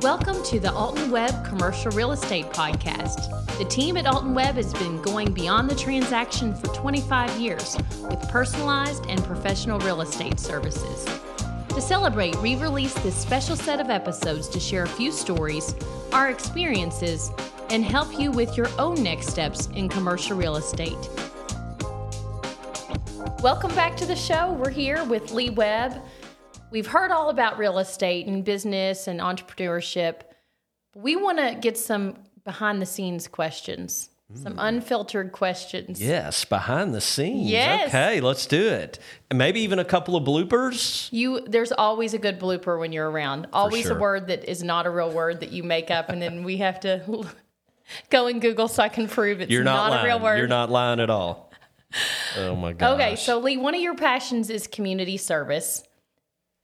[0.00, 3.58] Welcome to the Alton Webb Commercial Real Estate Podcast.
[3.58, 8.20] The team at Alton Webb has been going beyond the transaction for 25 years with
[8.28, 11.04] personalized and professional real estate services.
[11.70, 15.74] To celebrate, we released this special set of episodes to share a few stories,
[16.12, 17.32] our experiences,
[17.70, 20.96] and help you with your own next steps in commercial real estate.
[23.42, 24.52] Welcome back to the show.
[24.52, 26.00] We're here with Lee Webb.
[26.70, 30.22] We've heard all about real estate and business and entrepreneurship.
[30.94, 34.58] We want to get some behind the scenes questions, some mm.
[34.68, 36.00] unfiltered questions.
[36.00, 37.50] Yes, behind the scenes.
[37.50, 37.88] Yes.
[37.88, 38.98] Okay, let's do it.
[39.30, 41.08] And maybe even a couple of bloopers.
[41.10, 43.48] You there's always a good blooper when you're around.
[43.52, 43.96] Always sure.
[43.96, 46.58] a word that is not a real word that you make up and then we
[46.58, 47.26] have to
[48.10, 50.04] go and Google so I can prove it's You're not, lying.
[50.04, 50.38] a real word.
[50.38, 51.50] You're not lying at all.
[52.38, 52.92] Oh my gosh.
[52.92, 55.82] Okay, so Lee, one of your passions is community service.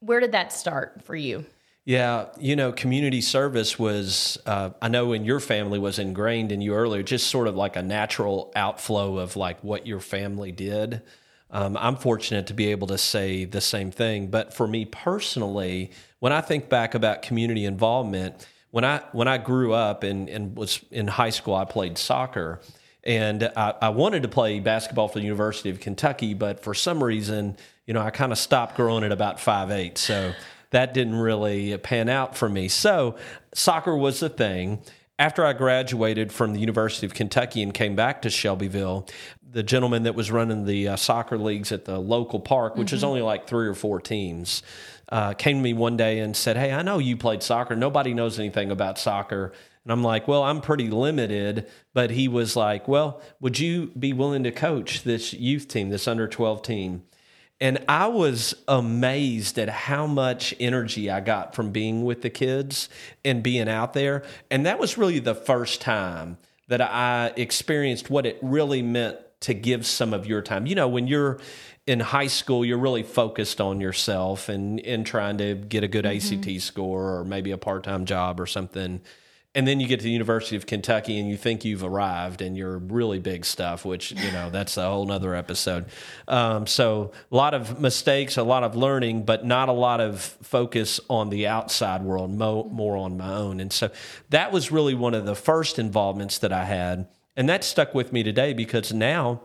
[0.07, 1.45] Where did that start for you?
[1.85, 6.61] Yeah, you know, community service was, uh, I know in your family was ingrained in
[6.61, 11.03] you earlier, just sort of like a natural outflow of like what your family did.
[11.51, 14.29] Um, I'm fortunate to be able to say the same thing.
[14.29, 19.39] But for me personally, when I think back about community involvement, when I when I
[19.39, 22.61] grew up and, and was in high school, I played soccer.
[23.07, 27.03] And I, I wanted to play basketball for the University of Kentucky, but for some
[27.03, 29.97] reason, you know, I kind of stopped growing at about five eight.
[29.97, 30.35] So
[30.71, 32.67] that didn't really pan out for me.
[32.69, 33.17] So
[33.55, 34.81] soccer was the thing.
[35.19, 39.07] After I graduated from the University of Kentucky and came back to Shelbyville,
[39.51, 43.03] the gentleman that was running the uh, soccer leagues at the local park, which is
[43.03, 44.63] only like three or four teams,
[45.09, 47.75] uh, came to me one day and said, Hey, I know you played soccer.
[47.75, 49.53] Nobody knows anything about soccer.
[49.87, 51.71] And I'm like, Well, I'm pretty limited.
[51.95, 56.09] But he was like, Well, would you be willing to coach this youth team, this
[56.09, 57.05] under 12 team?
[57.61, 62.89] And I was amazed at how much energy I got from being with the kids
[63.25, 64.25] and being out there.
[64.51, 66.37] And that was really the first time
[66.67, 70.67] that I experienced what it really meant to give some of your time.
[70.67, 71.39] You know, when you're
[71.87, 76.05] in high school, you're really focused on yourself and, and trying to get a good
[76.05, 76.59] ACT mm-hmm.
[76.59, 79.01] score or maybe a part time job or something
[79.57, 82.59] and then you get to the University of Kentucky and you think you've arrived and
[82.59, 85.87] you're really big stuff, which you know that's a whole nother episode.
[86.29, 90.21] Um, so a lot of mistakes, a lot of learning, but not a lot of
[90.21, 93.59] focus on the outside world, mo- more on my own.
[93.59, 93.91] And so
[94.29, 98.13] that was really one of the first involvements that I had, and that stuck with
[98.13, 99.41] me today because now.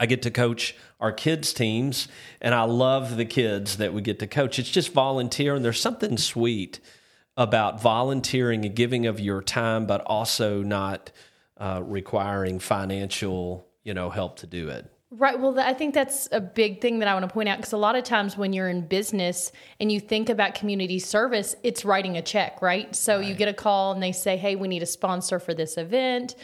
[0.00, 2.08] I get to coach our kids' teams,
[2.40, 4.58] and I love the kids that we get to coach.
[4.58, 6.80] It's just volunteer, and there's something sweet
[7.36, 11.10] about volunteering and giving of your time, but also not
[11.56, 14.90] uh, requiring financial, you know, help to do it.
[15.14, 15.38] Right.
[15.38, 17.78] Well, I think that's a big thing that I want to point out because a
[17.78, 22.16] lot of times when you're in business and you think about community service, it's writing
[22.16, 22.96] a check, right?
[22.96, 25.76] So you get a call and they say, hey, we need a sponsor for this
[25.76, 26.34] event,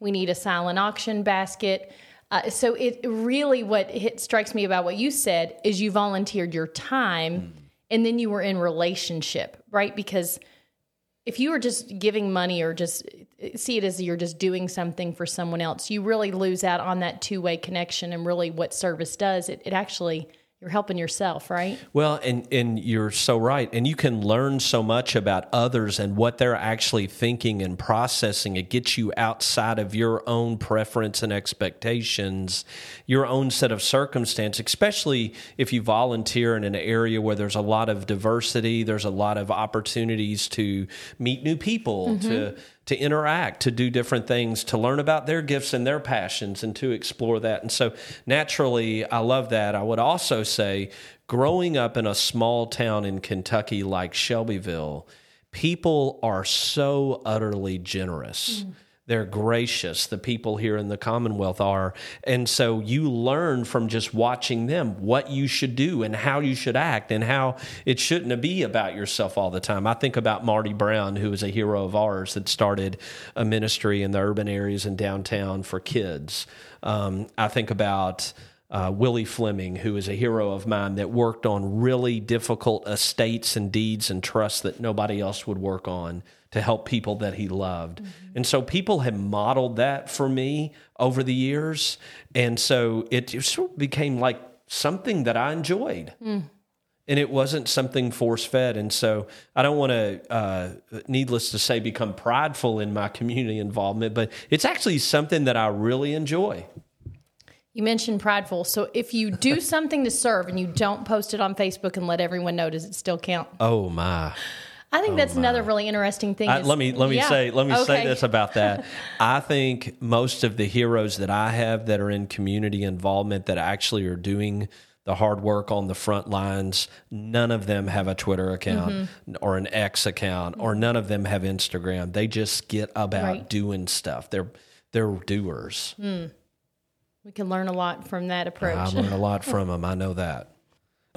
[0.00, 1.92] we need a silent auction basket.
[2.32, 6.52] Uh, so it really what hit, strikes me about what you said is you volunteered
[6.52, 7.54] your time
[7.90, 9.94] and then you were in relationship, right?
[9.94, 10.40] Because
[11.26, 13.06] if you are just giving money or just
[13.56, 17.00] see it as you're just doing something for someone else, you really lose out on
[17.00, 19.50] that two way connection and really what service does.
[19.50, 20.28] It, it actually,
[20.60, 21.78] you're helping yourself, right?
[21.92, 26.16] Well, and and you're so right, and you can learn so much about others and
[26.16, 28.56] what they're actually thinking and processing.
[28.56, 32.64] It gets you outside of your own preference and expectations,
[33.04, 34.58] your own set of circumstance.
[34.58, 39.10] Especially if you volunteer in an area where there's a lot of diversity, there's a
[39.10, 40.86] lot of opportunities to
[41.18, 42.60] meet new people, to mm-hmm.
[42.86, 46.74] To interact, to do different things, to learn about their gifts and their passions, and
[46.76, 47.62] to explore that.
[47.62, 47.92] And so,
[48.26, 49.74] naturally, I love that.
[49.74, 50.90] I would also say,
[51.26, 55.06] growing up in a small town in Kentucky like Shelbyville,
[55.50, 58.62] people are so utterly generous.
[58.62, 58.72] Mm.
[59.08, 60.08] They're gracious.
[60.08, 61.94] The people here in the Commonwealth are.
[62.24, 66.56] And so you learn from just watching them what you should do and how you
[66.56, 69.86] should act and how it shouldn't be about yourself all the time.
[69.86, 72.98] I think about Marty Brown, who is a hero of ours that started
[73.36, 76.48] a ministry in the urban areas in downtown for kids.
[76.82, 78.32] Um, I think about
[78.72, 83.54] uh, Willie Fleming, who is a hero of mine that worked on really difficult estates
[83.54, 86.24] and deeds and trusts that nobody else would work on
[86.56, 88.00] to help people that he loved.
[88.34, 91.98] And so people have modeled that for me over the years.
[92.34, 96.14] And so it sort of became like something that I enjoyed.
[97.08, 98.78] And it wasn't something force fed.
[98.78, 100.70] And so I don't want to, uh,
[101.06, 105.66] needless to say, become prideful in my community involvement, but it's actually something that I
[105.66, 106.64] really enjoy.
[107.74, 108.64] You mentioned prideful.
[108.64, 112.06] So if you do something to serve and you don't post it on Facebook and
[112.06, 113.46] let everyone know, does it still count?
[113.60, 114.32] Oh my.
[114.92, 116.48] I think that's another really interesting thing.
[116.48, 117.28] I, is- let me let me Yeah.
[117.28, 118.84] say let me say this about that.
[119.20, 123.58] I think most of the heroes that I have that are in community involvement that
[123.58, 124.68] actually are doing
[125.04, 129.34] the hard work on the front lines, none of them have a Twitter account Mm-hmm.
[129.40, 132.12] or an X account, or none of them have Instagram.
[132.12, 133.48] They just get about Right.
[133.48, 134.30] doing stuff.
[134.30, 134.50] They're
[134.92, 135.94] they're doers.
[137.24, 138.76] We can learn a lot from that approach.
[138.76, 139.84] I learn a lot from them.
[139.84, 140.55] I know that.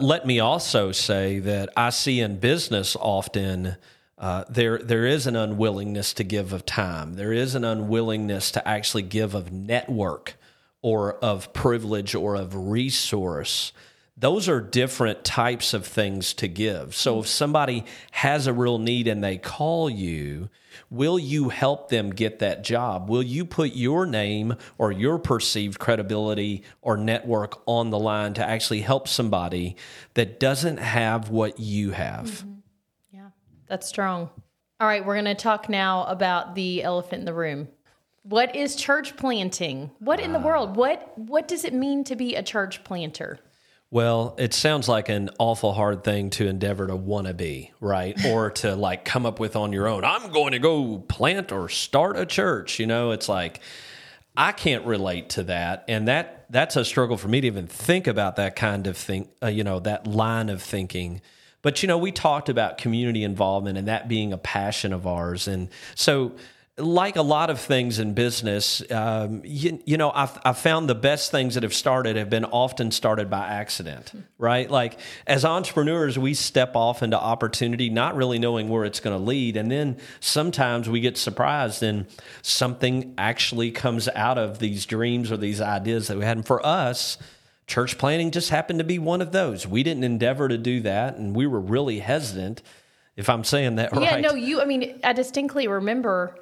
[0.02, 3.76] Let me also say that I see in business often
[4.18, 7.16] uh, there there is an unwillingness to give of time.
[7.16, 10.36] There is an unwillingness to actually give of network
[10.82, 13.72] or of privilege or of resource.
[14.20, 16.94] Those are different types of things to give.
[16.94, 20.50] So if somebody has a real need and they call you,
[20.90, 23.10] will you help them get that job?
[23.10, 28.46] Will you put your name or your perceived credibility or network on the line to
[28.46, 29.78] actually help somebody
[30.16, 32.26] that doesn't have what you have?
[32.26, 32.54] Mm-hmm.
[33.12, 33.30] yeah,
[33.68, 34.30] that's strong.
[34.82, 37.70] All right, we're going to talk now about the elephant in the room.
[38.24, 39.92] What is church planting?
[40.00, 40.46] What in the ah.
[40.46, 40.76] world?
[40.76, 43.40] What what does it mean to be a church planter?
[43.92, 48.16] Well, it sounds like an awful hard thing to endeavor to want to be, right?
[48.28, 50.04] or to like come up with on your own.
[50.04, 52.80] I'm going to go plant or start a church.
[52.80, 53.62] You know, it's like
[54.38, 58.06] I can't relate to that, and that that's a struggle for me to even think
[58.08, 59.28] about that kind of thing.
[59.42, 61.22] Uh, you know, that line of thinking.
[61.62, 65.48] But you know, we talked about community involvement and that being a passion of ours,
[65.48, 66.34] and so
[66.80, 70.96] like a lot of things in business, um, you, you know, I've, I've found the
[70.96, 74.70] best things that have started have been often started by accident, right?
[74.70, 79.24] Like as entrepreneurs, we step off into opportunity, not really knowing where it's going to
[79.24, 79.58] lead.
[79.58, 82.08] And then sometimes we get surprised and
[82.42, 86.38] something actually comes out of these dreams or these ideas that we had.
[86.38, 87.18] And for us,
[87.68, 89.68] church planting just happened to be one of those.
[89.68, 92.62] We didn't endeavor to do that, and we were really hesitant.
[93.16, 94.62] If I'm saying that Yeah, right, no, you.
[94.62, 96.36] I mean, I distinctly remember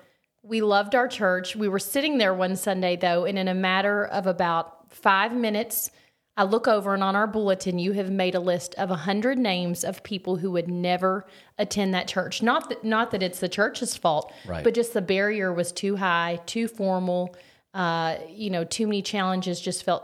[0.43, 1.55] we loved our church.
[1.55, 5.91] We were sitting there one Sunday though, and in a matter of about five minutes,
[6.39, 9.39] I look over and on our bulletin, you have made a list of a hundred
[9.39, 11.25] names of people who would never
[11.57, 12.43] attend that church.
[12.43, 14.63] Not that, not that it's the church's fault, Right.
[14.63, 17.35] but just the barrier was too high, too formal.
[17.73, 20.03] Uh, you know, too many challenges just felt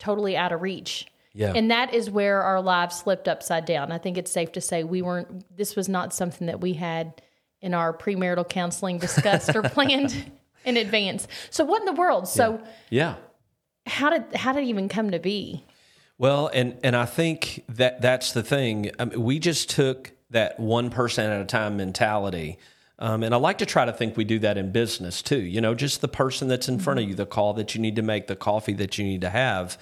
[0.00, 1.06] totally out of reach.
[1.34, 1.52] Yeah.
[1.54, 3.92] And that is where our lives slipped upside down.
[3.92, 7.22] I think it's safe to say we weren't, this was not something that we had
[7.60, 10.30] in our premarital counseling discussed or planned
[10.64, 11.28] in advance.
[11.50, 12.28] So what in the world?
[12.28, 13.16] So yeah.
[13.86, 15.64] how did, how did it even come to be?
[16.20, 18.90] Well, and and I think that that's the thing.
[18.98, 22.58] I mean, we just took that one person at a time mentality.
[22.98, 25.40] Um, and I like to try to think we do that in business too.
[25.40, 27.96] You know, just the person that's in front of you, the call that you need
[27.96, 29.78] to make, the coffee that you need to have.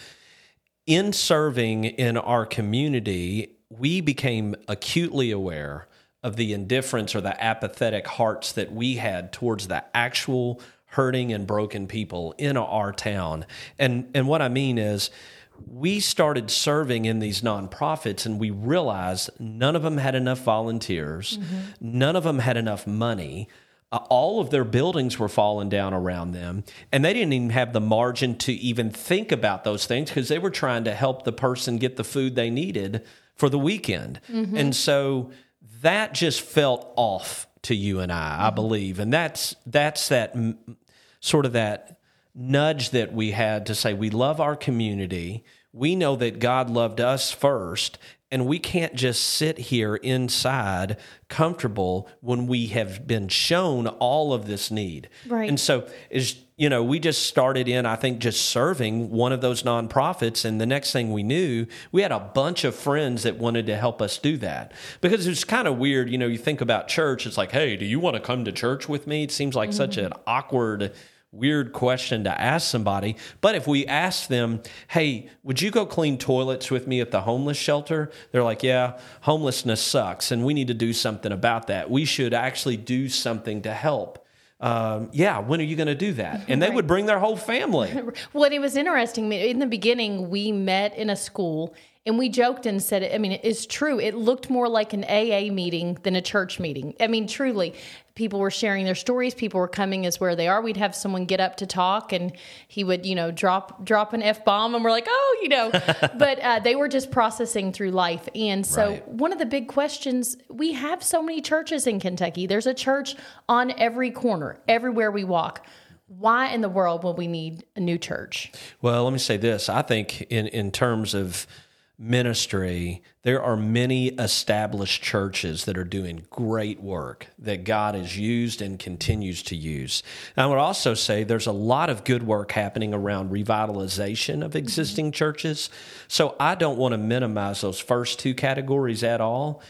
[0.86, 5.87] In serving in our community, we became acutely aware
[6.22, 11.46] of the indifference or the apathetic hearts that we had towards the actual hurting and
[11.46, 13.46] broken people in our town.
[13.78, 15.10] And and what I mean is
[15.66, 21.38] we started serving in these nonprofits and we realized none of them had enough volunteers,
[21.80, 23.48] none of them had enough money.
[23.90, 26.62] Uh, all of their buildings were falling down around them,
[26.92, 30.38] and they didn't even have the margin to even think about those things because they
[30.38, 33.02] were trying to help the person get the food they needed
[33.34, 34.20] for the weekend.
[34.28, 35.30] And so
[35.82, 38.54] that just felt off to you and I, I mm-hmm.
[38.54, 40.34] believe, and that's that's that
[41.20, 41.98] sort of that
[42.34, 45.44] nudge that we had to say we love our community.
[45.72, 47.98] We know that God loved us first,
[48.30, 50.96] and we can't just sit here inside
[51.28, 55.08] comfortable when we have been shown all of this need.
[55.26, 55.48] Right.
[55.48, 59.40] And so is you know, we just started in I think just serving one of
[59.40, 63.38] those nonprofits and the next thing we knew, we had a bunch of friends that
[63.38, 64.72] wanted to help us do that.
[65.00, 67.86] Because it's kind of weird, you know, you think about church, it's like, "Hey, do
[67.86, 70.22] you want to come to church with me?" It seems like such an mm-hmm.
[70.26, 70.92] awkward
[71.30, 73.14] weird question to ask somebody.
[73.40, 77.20] But if we ask them, hey, would you go clean toilets with me at the
[77.20, 78.10] homeless shelter?
[78.32, 81.90] They're like, yeah, homelessness sucks and we need to do something about that.
[81.90, 84.24] We should actually do something to help.
[84.60, 86.42] Um, yeah, when are you going to do that?
[86.48, 87.92] And they would bring their whole family.
[88.32, 89.32] Well, it was interesting.
[89.32, 91.74] In the beginning, we met in a school
[92.04, 94.00] and we joked and said, I mean, it's true.
[94.00, 96.94] It looked more like an AA meeting than a church meeting.
[97.00, 97.74] I mean, truly,
[98.18, 99.32] people were sharing their stories.
[99.32, 100.60] People were coming as where they are.
[100.60, 102.32] We'd have someone get up to talk and
[102.66, 105.70] he would, you know, drop, drop an F bomb and we're like, oh, you know,
[106.18, 108.28] but uh, they were just processing through life.
[108.34, 109.08] And so Right.
[109.08, 112.48] one of the big questions, we have so many churches in Kentucky.
[112.48, 113.14] There's a church
[113.48, 115.64] on every corner, everywhere we walk
[116.08, 118.50] why in the world will we need a new church?
[118.80, 119.68] Well, let me say this.
[119.68, 121.46] I think in, in terms of
[121.98, 128.62] ministry, there are many established churches that are doing great work that God has used
[128.62, 130.04] and continues to use.
[130.36, 134.54] And I would also say there's a lot of good work happening around revitalization of
[134.54, 135.70] existing churches.
[136.06, 139.60] So I don't want to minimize those first two categories at all.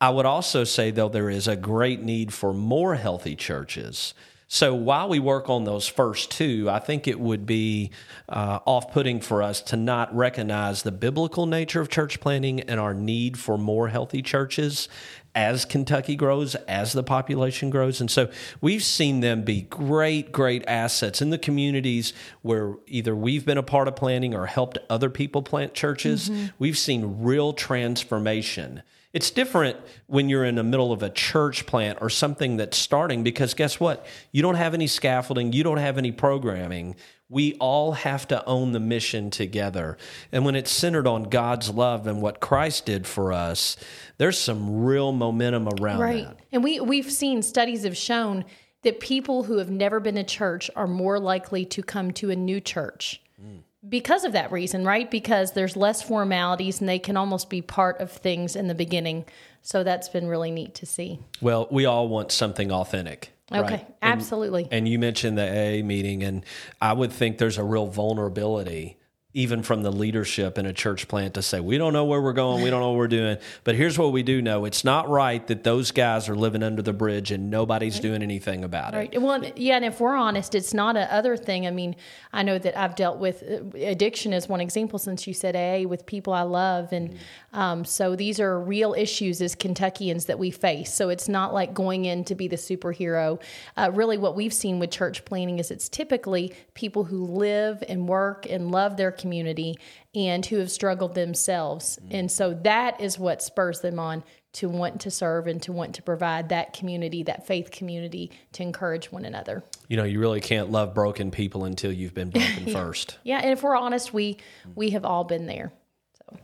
[0.00, 4.14] I would also say, though, there is a great need for more healthy churches.
[4.52, 7.90] So while we work on those first two, I think it would be
[8.28, 12.78] uh, off putting for us to not recognize the biblical nature of church planting and
[12.78, 14.90] our need for more healthy churches
[15.34, 17.98] as Kentucky grows, as the population grows.
[17.98, 18.30] And so
[18.60, 23.62] we've seen them be great, great assets in the communities where either we've been a
[23.62, 26.28] part of planting or helped other people plant churches.
[26.28, 26.46] Mm-hmm.
[26.58, 28.82] We've seen real transformation
[29.12, 29.76] it's different
[30.06, 33.78] when you're in the middle of a church plant or something that's starting because guess
[33.78, 34.06] what?
[34.30, 36.96] You don't have any scaffolding, you don't have any programming.
[37.28, 39.96] We all have to own the mission together.
[40.32, 43.78] And when it's centered on God's love and what Christ did for us,
[44.18, 46.24] there's some real momentum around right.
[46.24, 46.40] That.
[46.52, 48.44] And we we've seen studies have shown
[48.82, 52.36] that people who have never been to church are more likely to come to a
[52.36, 53.22] new church.
[53.42, 55.10] Mm because of that reason, right?
[55.10, 59.24] Because there's less formalities and they can almost be part of things in the beginning.
[59.62, 61.18] So that's been really neat to see.
[61.40, 63.32] Well, we all want something authentic.
[63.50, 63.94] Okay, right?
[64.00, 64.64] absolutely.
[64.64, 66.44] And, and you mentioned the AA meeting, and
[66.80, 68.96] I would think there's a real vulnerability
[69.34, 72.34] even from the leadership in a church plant to say, we don't know where we're
[72.34, 74.66] going, we don't know what we're doing, but here's what we do know.
[74.66, 78.02] It's not right that those guys are living under the bridge and nobody's right.
[78.02, 79.08] doing anything about right.
[79.12, 79.22] it.
[79.22, 81.66] Well, yeah, and if we're honest, it's not a other thing.
[81.66, 81.96] I mean,
[82.32, 85.88] I know that I've dealt with uh, addiction as one example since you said AA
[85.88, 86.92] with people I love.
[86.92, 87.16] And
[87.52, 90.92] um, so these are real issues as Kentuckians that we face.
[90.92, 93.40] So it's not like going in to be the superhero.
[93.76, 98.08] Uh, really, what we've seen with church planting is it's typically people who live and
[98.08, 99.76] work and love their community
[100.14, 101.98] and who have struggled themselves.
[102.02, 102.16] Mm-hmm.
[102.16, 104.24] And so that is what spurs them on
[104.54, 108.62] to want to serve and to want to provide that community, that faith community to
[108.62, 109.62] encourage one another.
[109.88, 113.18] You know, you really can't love broken people until you've been broken first.
[113.24, 114.38] Yeah, and if we're honest, we
[114.74, 115.72] we have all been there.
[116.18, 116.38] So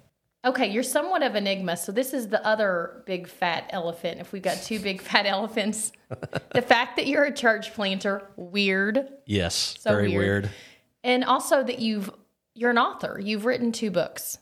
[0.45, 1.77] Okay, you're somewhat of enigma.
[1.77, 4.21] So this is the other big fat elephant.
[4.21, 5.93] If we've got two big fat elephants,
[6.55, 9.07] the fact that you're a church planter, weird.
[9.27, 10.45] Yes, so very weird.
[10.45, 10.51] weird.
[11.05, 12.11] And also that you've
[12.59, 13.21] you're an author.
[13.23, 14.39] You've written two books.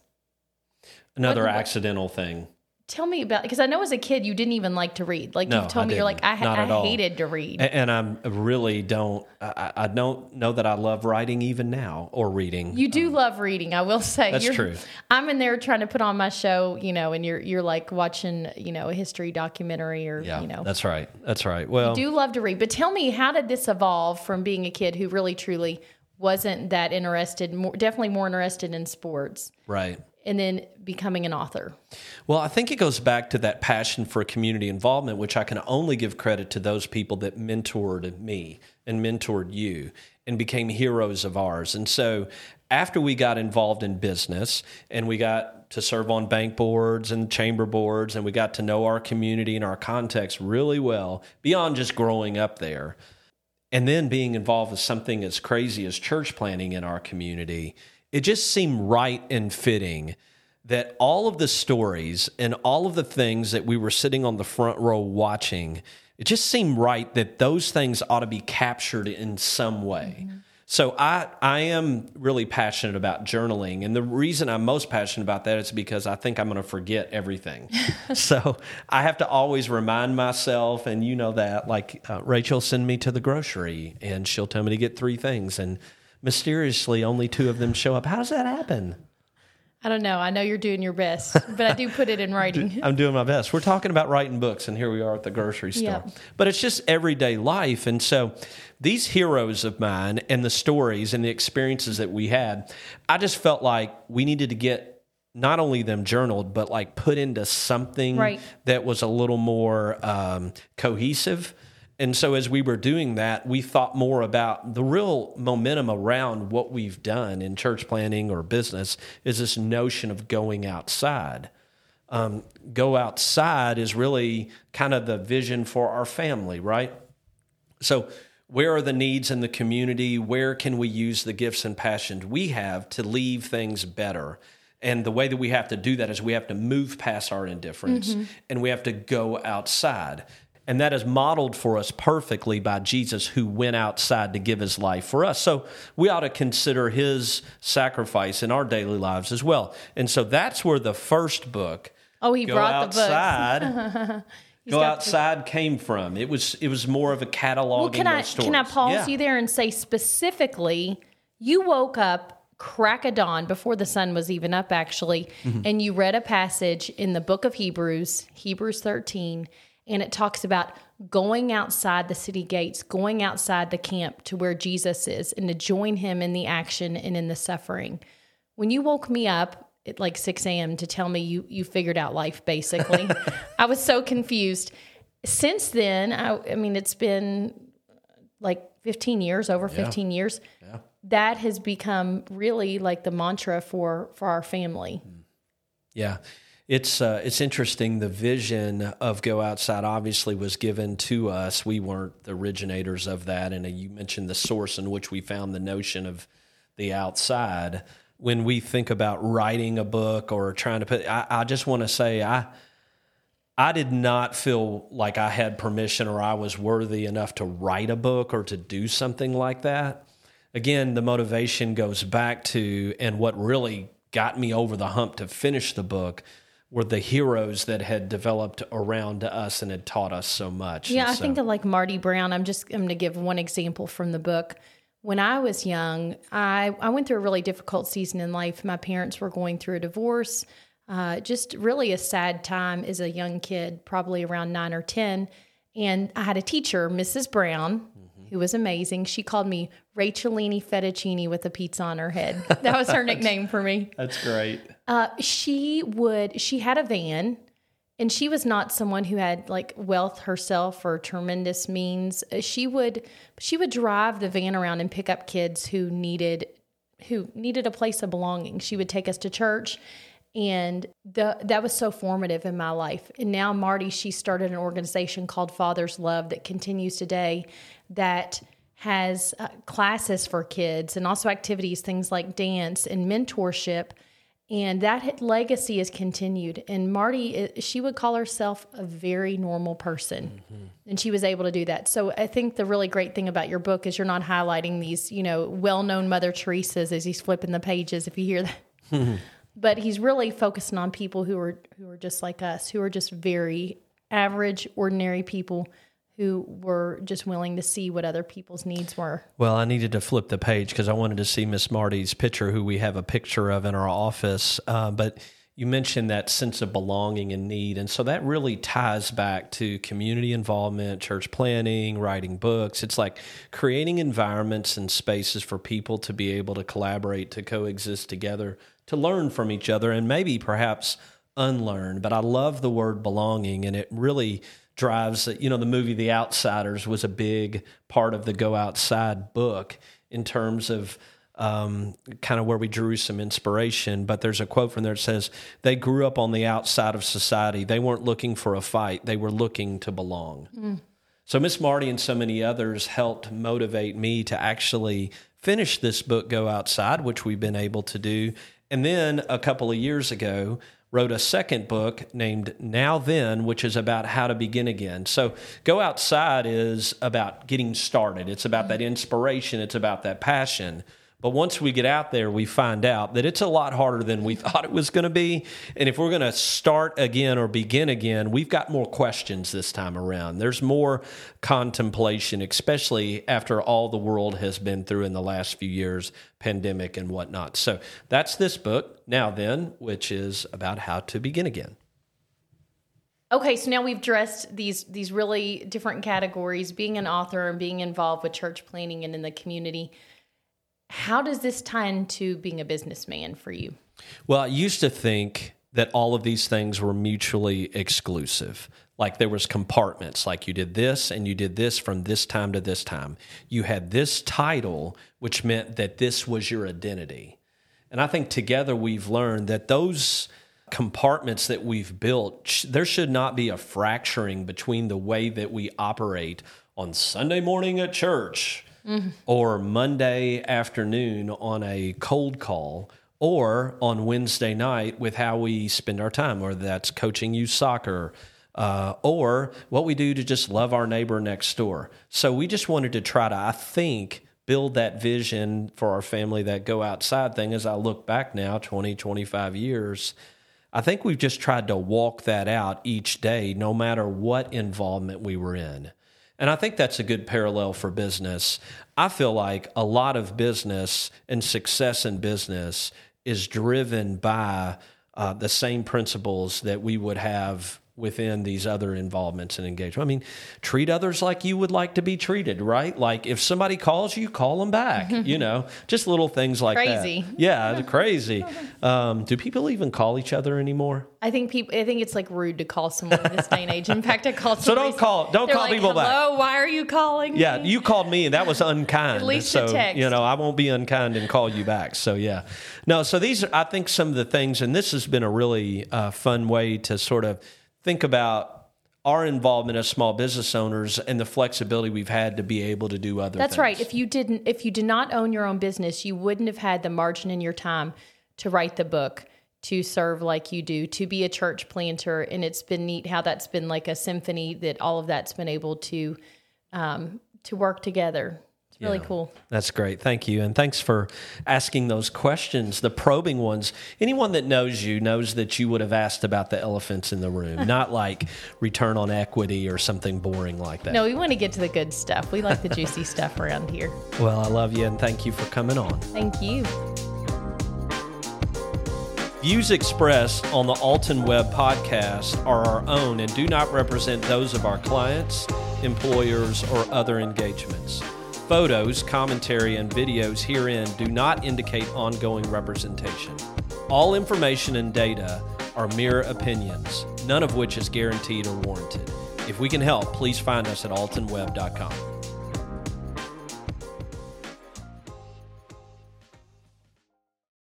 [1.16, 2.49] Another what, accidental thing.
[2.88, 5.35] Tell me about because I know as a kid you didn't even like to read.
[5.35, 5.96] Like no, you told I me, didn't.
[5.96, 9.26] you're like I, I hated to read, and, and I really don't.
[9.40, 12.78] I, I, don't know that I love writing even now or reading.
[12.78, 14.30] You do um, love reading, I will say.
[14.30, 14.75] That's you're, true.
[15.11, 17.90] I'm in there trying to put on my show, you know, and you're you're like
[17.90, 20.62] watching, you know, a history documentary or yeah, you know.
[20.62, 21.11] That's right.
[21.25, 21.68] That's right.
[21.68, 24.64] Well, you do love to read, but tell me, how did this evolve from being
[24.64, 25.80] a kid who really truly
[26.18, 29.52] wasn't that interested, more, definitely more interested in sports.
[29.66, 30.00] Right.
[30.25, 31.73] And then becoming an author.
[32.26, 35.61] Well, I think it goes back to that passion for community involvement, which I can
[35.66, 39.92] only give credit to those people that mentored me and mentored you
[40.26, 41.76] and became heroes of ours.
[41.76, 42.26] And so
[42.70, 47.30] after we got involved in business and we got to serve on bank boards and
[47.30, 51.76] chamber boards and we got to know our community and our context really well beyond
[51.76, 52.96] just growing up there
[53.76, 57.75] and then being involved with something as crazy as church planting in our community,
[58.11, 60.16] it just seemed right and fitting
[60.64, 64.38] that all of the stories and all of the things that we were sitting on
[64.38, 65.83] the front row watching,
[66.16, 70.21] it just seemed right that those things ought to be captured in some way.
[70.21, 70.37] Mm-hmm.
[70.68, 75.44] So I I am really passionate about journaling, and the reason I'm most passionate about
[75.44, 77.70] that is because I think I'm going to forget everything.
[78.14, 78.56] so
[78.88, 81.68] I have to always remind myself, and you know that.
[81.68, 85.16] Like uh, Rachel send me to the grocery, and she'll tell me to get three
[85.16, 85.78] things, and
[86.20, 88.04] mysteriously only two of them show up.
[88.04, 88.96] How does that happen?
[89.87, 90.19] I don't know.
[90.19, 92.81] I know you're doing your best, but I do put it in writing.
[92.83, 93.52] I'm doing my best.
[93.52, 96.02] We're talking about writing books, and here we are at the grocery store.
[96.05, 96.11] Yep.
[96.37, 97.87] But it's just everyday life.
[97.87, 98.35] And so
[98.81, 102.75] these heroes of mine and the stories and the experiences that we had,
[103.09, 105.05] I just felt like we needed to get
[105.37, 108.40] not only them journaled, but like put into something right.
[108.64, 111.55] that was a little more um, cohesive
[111.98, 116.50] and so as we were doing that, we thought more about the real momentum around
[116.50, 121.48] what we've done in church planting or business is this notion of going outside.
[122.10, 126.92] Um, go outside is really kind of the vision for our family, right?
[127.80, 128.08] So,
[128.48, 130.18] where are the needs in the community?
[130.18, 134.38] Where can we use the gifts and passions we have to leave things better?
[134.80, 137.32] And the way that we have to do that is we have to move past
[137.32, 138.24] our indifference mm-hmm.
[138.48, 140.24] and we have to go outside.
[140.68, 144.78] And that is modeled for us perfectly by Jesus, who went outside to give his
[144.78, 145.40] life for us.
[145.40, 149.75] So we ought to consider his sacrifice in our daily lives as well.
[149.94, 152.99] And so that's where the first book, Oh, he brought the books.
[153.11, 154.23] Outside,
[154.68, 156.16] Go the- Outside, came from.
[156.16, 158.46] It was it was more of a cataloging Well, can I stories.
[158.46, 159.06] can I pause Yeah.
[159.06, 160.99] you there and say specifically,
[161.38, 165.61] you woke up crack of dawn before the sun was even up, actually, Mm-hmm.
[165.64, 169.46] and you read a passage in the book of Hebrews, Hebrews thirteen,
[169.87, 170.73] and it talks about
[171.11, 175.55] going outside the city gates, going outside the camp to where Jesus is, and to
[175.55, 178.00] join him in the action and in the suffering.
[178.57, 180.76] When you woke me up at like 6 a.m.
[180.78, 183.09] to tell me you you figured out life, basically,
[183.59, 184.73] I was so confused.
[185.25, 187.55] Since then, I, I mean, it's been
[188.40, 190.40] like 15 years, over 15 years.
[191.05, 195.02] That has become really like the mantra for for our family.
[195.95, 196.19] Yeah.
[196.68, 198.00] It's uh, it's interesting.
[198.00, 201.64] The vision of go outside obviously was given to us.
[201.64, 205.20] We weren't the originators of that, and uh, you mentioned the source in which we
[205.20, 206.26] found the notion of
[206.76, 207.85] the outside.
[208.16, 211.82] When we think about writing a book or trying to put, I, I just want
[211.82, 212.46] to say I
[213.56, 217.90] I did not feel like I had permission or I was worthy enough to write
[217.90, 220.08] a book or to do something like that.
[220.52, 225.28] Again, the motivation goes back to, and what really got me over the hump to
[225.28, 226.25] finish the book
[226.76, 230.90] were the heroes that had developed around us and had taught us so much.
[230.90, 232.35] Yeah, And I think of like Marty Brown.
[232.35, 234.56] I'm just I'm going to give one example from the book.
[235.00, 238.62] When I was young, I I went through a really difficult season in life.
[238.62, 240.45] My parents were going through a divorce.
[240.87, 245.30] Uh, just really a sad time as a young kid, probably around nine or ten.
[245.75, 247.30] And I had a teacher, Mrs.
[247.30, 247.87] Brown,
[248.28, 249.06] who was amazing.
[249.06, 252.45] She called me Rachelini Fettuccine with a pizza on her head.
[252.49, 253.92] That was her nickname for me.
[253.97, 254.61] That's great.
[254.88, 257.37] Uh, she would she had a van
[257.99, 262.23] and she was not someone who had like wealth herself or tremendous means.
[262.31, 263.07] Uh, she would
[263.38, 266.47] she would drive the van around and pick up kids who needed
[267.09, 268.59] who needed a place of belonging.
[268.59, 269.78] She would take us to church
[270.35, 273.11] and the that was so formative in my life.
[273.19, 277.46] And now marty she started an organization called father's love that continues today
[277.90, 278.42] that
[278.75, 283.92] has uh, classes for kids and also activities things like dance and mentorship
[284.48, 286.62] and that legacy is continued.
[286.68, 290.42] And marty she would call herself a very normal person.
[290.52, 290.64] Mm-hmm.
[290.87, 291.88] And she was able to do that.
[291.88, 295.11] So i think the really great thing about your book is you're not highlighting these
[295.11, 299.18] you know well-known mother teresa's as he's flipping the pages if you hear that.
[299.59, 302.90] But he's really focusing on people who are who are just like us who are
[302.90, 303.78] just very
[304.11, 305.66] average ordinary people
[306.16, 310.00] who were just willing to see what other people's needs were Well, I needed to
[310.00, 313.02] flip the page because I wanted to see Miss Marty's picture, who we have a
[313.02, 314.59] picture of in our office.
[314.66, 315.18] Uh, but
[315.57, 317.79] you mentioned that sense of belonging and need.
[317.79, 322.83] And so that really ties back to community involvement, church planting, writing books.
[322.83, 323.18] It's like
[323.52, 328.96] creating environments and spaces for people to be able to collaborate, to coexist together, to
[328.96, 330.98] learn from each other, and maybe perhaps
[331.38, 332.00] unlearn.
[332.00, 334.42] But I love the word belonging, and it really
[334.76, 339.32] drives you know the movie the outsiders was a big part of the go outside
[339.32, 339.78] book
[340.10, 340.98] in terms of
[341.36, 344.06] um, kind of where we drew some inspiration.
[344.06, 345.30] But there's a quote from there that says
[345.62, 347.64] they grew up on the outside of society.
[347.64, 349.04] They weren't looking for a fight.
[349.04, 350.48] They were looking to belong.
[351.24, 356.28] So Miss Marty and so many others helped motivate me to actually finish this book,
[356.28, 358.32] Go Outside, which we've been able to do.
[358.70, 360.58] And then a couple of years ago,
[360.96, 365.04] wrote a second book named Now Then, which is about how to begin again.
[365.04, 368.30] So Go Outside is about getting started.
[368.30, 369.61] It's about that inspiration.
[369.61, 370.85] It's about that passion.
[371.22, 374.22] But once we get out there, we find out that it's a lot harder than
[374.22, 375.46] we thought it was going to be.
[375.74, 379.72] And if we're going to start again or begin again, we've got more questions this
[379.72, 380.38] time around.
[380.38, 381.02] There's more
[381.40, 386.98] contemplation, especially after all the world has been through in the last few years, pandemic
[386.98, 387.57] and whatnot.
[387.57, 391.76] So that's this book, Now Then, which is about how to begin again.
[393.33, 397.81] Okay, so now we've dressed these these really different categories, being an author and being
[397.81, 399.90] involved with church planting and in the community.
[400.88, 403.75] How does this tie into being a businessman for you?
[404.27, 408.68] Well, I used to think that all of these things were mutually exclusive.
[408.99, 412.53] Like there was compartments, like you did this and you did this from this time
[412.53, 413.18] to this time.
[413.49, 417.38] You had this title, which meant that this was your identity.
[417.90, 420.29] And I think together we've learned that those
[420.70, 425.70] compartments that we've built, there should not be a fracturing between the way that we
[425.79, 426.42] operate
[426.77, 428.65] on Sunday morning at church
[429.27, 436.01] or Monday afternoon on a cold call or on Wednesday night with how we spend
[436.01, 438.12] our time, or that's coaching you soccer,
[438.55, 441.90] uh, or what we do to just love our neighbor next door.
[442.09, 446.42] So we just wanted to try to, I think, build that vision for our family
[446.44, 450.14] that go outside thing as I look back now 20 25 years.
[450.72, 455.20] I think we've just tried to walk that out each day no matter what involvement
[455.20, 455.90] we were in
[456.38, 458.61] and I think that's a good parallel for business.
[458.96, 462.92] I feel like a lot of business and success in business
[463.25, 464.77] is driven by
[465.14, 470.06] uh, the same principles that we would have within these other involvements and engagement.
[470.06, 470.22] I mean,
[470.61, 472.96] treat others like you would like to be treated, right?
[472.96, 475.11] Like if somebody calls you, call them back.
[475.26, 477.22] you know, just little things like crazy.
[477.22, 477.40] that.
[477.40, 478.44] Yeah, crazy.
[478.82, 481.06] Um, do people even call each other anymore?
[481.22, 481.76] I think people.
[481.76, 483.88] I think it's like rude to call someone in this day and age.
[483.88, 484.61] In fact, I called.
[484.61, 485.30] So don't call.
[485.32, 486.12] Don't call like, people Hello, back.
[486.12, 487.35] Hello, why are you calling?
[487.35, 487.40] Me?
[487.40, 489.16] Yeah, you called me, and that was unkind.
[489.22, 489.96] At least so a text.
[489.96, 491.94] you know, I won't be unkind and call you back.
[491.94, 492.44] So yeah,
[492.87, 493.02] no.
[493.02, 495.90] So these, are, I think, some of the things, and this has been a really
[495.90, 497.40] uh, fun way to sort of
[497.87, 498.66] think about
[499.05, 502.99] our involvement as small business owners and the flexibility we've had to be able to
[502.99, 503.38] do other things.
[503.38, 503.59] That's things.
[503.61, 503.81] right.
[503.81, 506.83] If you didn't if you did not own your own business, you wouldn't have had
[506.83, 507.94] the margin in your time
[508.38, 509.25] to write the book,
[509.62, 512.22] to serve like you do, to be a church planter.
[512.22, 515.49] And it's been neat how that's been like a symphony that all of that's been
[515.49, 516.16] able to
[516.72, 518.42] um, to work together.
[518.78, 519.04] It's really Yeah.
[519.04, 519.32] cool.
[519.48, 520.00] That's great.
[520.02, 520.42] Thank you.
[520.42, 521.08] And thanks for
[521.46, 523.72] asking those questions, the probing ones.
[524.02, 527.30] Anyone that knows you knows that you would have asked about the elephants in the
[527.30, 528.24] room, not like
[528.60, 530.92] return on equity or something boring like that.
[530.92, 532.30] No, we want to get to the good stuff.
[532.32, 533.90] We like the juicy stuff around here.
[534.20, 535.98] Well, I love you and thank you for coming on.
[536.00, 536.62] Thank you.
[539.42, 544.54] Views expressed on the Alton Webb podcast are our own and do not represent those
[544.54, 545.46] of our clients,
[545.82, 548.02] employers, or other engagements.
[548.48, 553.35] Photos, commentary, and videos herein do not indicate ongoing representation.
[553.88, 555.42] All information and data
[555.74, 559.11] are mere opinions, none of which is guaranteed or warranted.
[559.48, 562.15] If we can help, please find us at altonwebb.com.